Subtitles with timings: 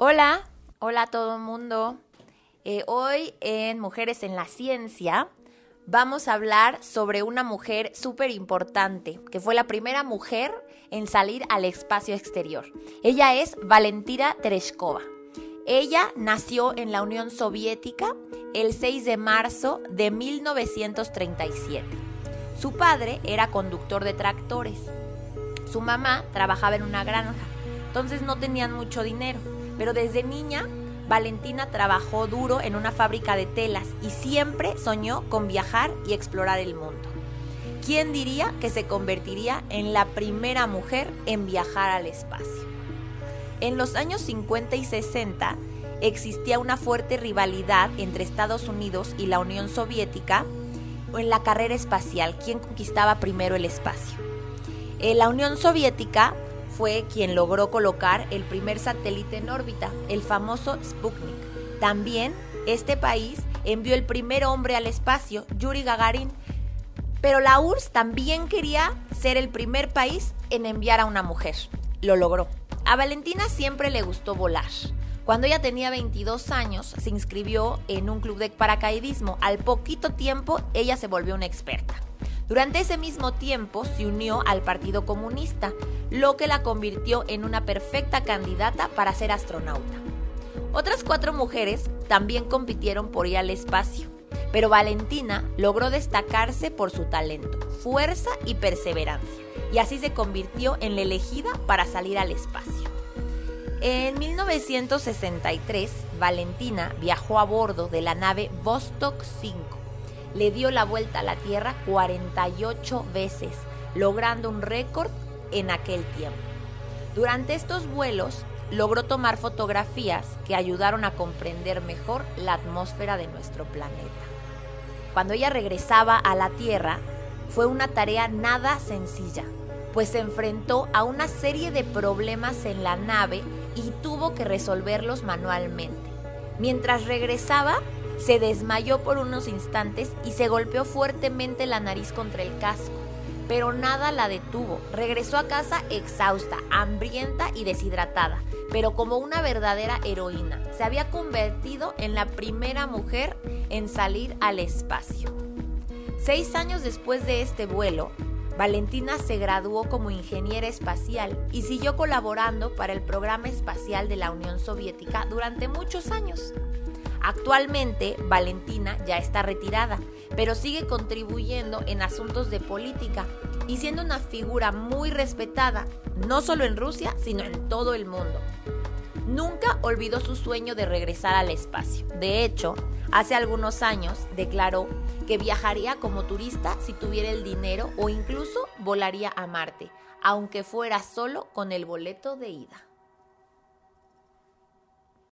[0.00, 0.44] Hola,
[0.78, 1.98] hola a todo el mundo.
[2.64, 5.26] Eh, hoy en Mujeres en la Ciencia
[5.86, 10.54] vamos a hablar sobre una mujer súper importante, que fue la primera mujer
[10.92, 12.64] en salir al espacio exterior.
[13.02, 15.00] Ella es Valentina Tereshkova.
[15.66, 18.14] Ella nació en la Unión Soviética
[18.54, 21.84] el 6 de marzo de 1937.
[22.56, 24.78] Su padre era conductor de tractores.
[25.68, 27.34] Su mamá trabajaba en una granja,
[27.88, 29.40] entonces no tenían mucho dinero,
[29.78, 30.66] pero desde niña
[31.08, 36.58] Valentina trabajó duro en una fábrica de telas y siempre soñó con viajar y explorar
[36.58, 37.08] el mundo.
[37.84, 42.68] ¿Quién diría que se convertiría en la primera mujer en viajar al espacio?
[43.60, 45.56] En los años 50 y 60
[46.02, 50.44] existía una fuerte rivalidad entre Estados Unidos y la Unión Soviética
[51.16, 54.18] en la carrera espacial, quién conquistaba primero el espacio.
[54.98, 56.34] Eh, la Unión Soviética
[56.78, 61.80] fue quien logró colocar el primer satélite en órbita, el famoso Sputnik.
[61.80, 62.32] También
[62.68, 66.30] este país envió el primer hombre al espacio, Yuri Gagarin.
[67.20, 71.56] Pero la URSS también quería ser el primer país en enviar a una mujer.
[72.00, 72.46] Lo logró.
[72.84, 74.70] A Valentina siempre le gustó volar.
[75.24, 79.36] Cuando ella tenía 22 años, se inscribió en un club de paracaidismo.
[79.40, 81.96] Al poquito tiempo, ella se volvió una experta.
[82.48, 85.74] Durante ese mismo tiempo se unió al Partido Comunista,
[86.10, 89.98] lo que la convirtió en una perfecta candidata para ser astronauta.
[90.72, 94.08] Otras cuatro mujeres también compitieron por ir al espacio,
[94.50, 100.96] pero Valentina logró destacarse por su talento, fuerza y perseverancia, y así se convirtió en
[100.96, 102.88] la elegida para salir al espacio.
[103.82, 109.77] En 1963, Valentina viajó a bordo de la nave Vostok 5
[110.34, 113.56] le dio la vuelta a la Tierra 48 veces,
[113.94, 115.10] logrando un récord
[115.52, 116.38] en aquel tiempo.
[117.14, 123.64] Durante estos vuelos logró tomar fotografías que ayudaron a comprender mejor la atmósfera de nuestro
[123.64, 124.28] planeta.
[125.14, 126.98] Cuando ella regresaba a la Tierra,
[127.48, 129.44] fue una tarea nada sencilla,
[129.94, 133.42] pues se enfrentó a una serie de problemas en la nave
[133.74, 135.96] y tuvo que resolverlos manualmente.
[136.58, 137.78] Mientras regresaba,
[138.18, 142.92] se desmayó por unos instantes y se golpeó fuertemente la nariz contra el casco,
[143.46, 144.80] pero nada la detuvo.
[144.92, 150.62] Regresó a casa exhausta, hambrienta y deshidratada, pero como una verdadera heroína.
[150.76, 153.36] Se había convertido en la primera mujer
[153.70, 155.32] en salir al espacio.
[156.20, 158.10] Seis años después de este vuelo,
[158.58, 164.32] Valentina se graduó como ingeniera espacial y siguió colaborando para el programa espacial de la
[164.32, 166.52] Unión Soviética durante muchos años.
[167.22, 169.98] Actualmente, Valentina ya está retirada,
[170.36, 173.26] pero sigue contribuyendo en asuntos de política
[173.66, 175.86] y siendo una figura muy respetada,
[176.26, 178.40] no solo en Rusia, sino en todo el mundo.
[179.26, 182.06] Nunca olvidó su sueño de regresar al espacio.
[182.18, 182.74] De hecho,
[183.12, 184.88] hace algunos años declaró
[185.26, 189.90] que viajaría como turista si tuviera el dinero o incluso volaría a Marte,
[190.22, 192.87] aunque fuera solo con el boleto de ida.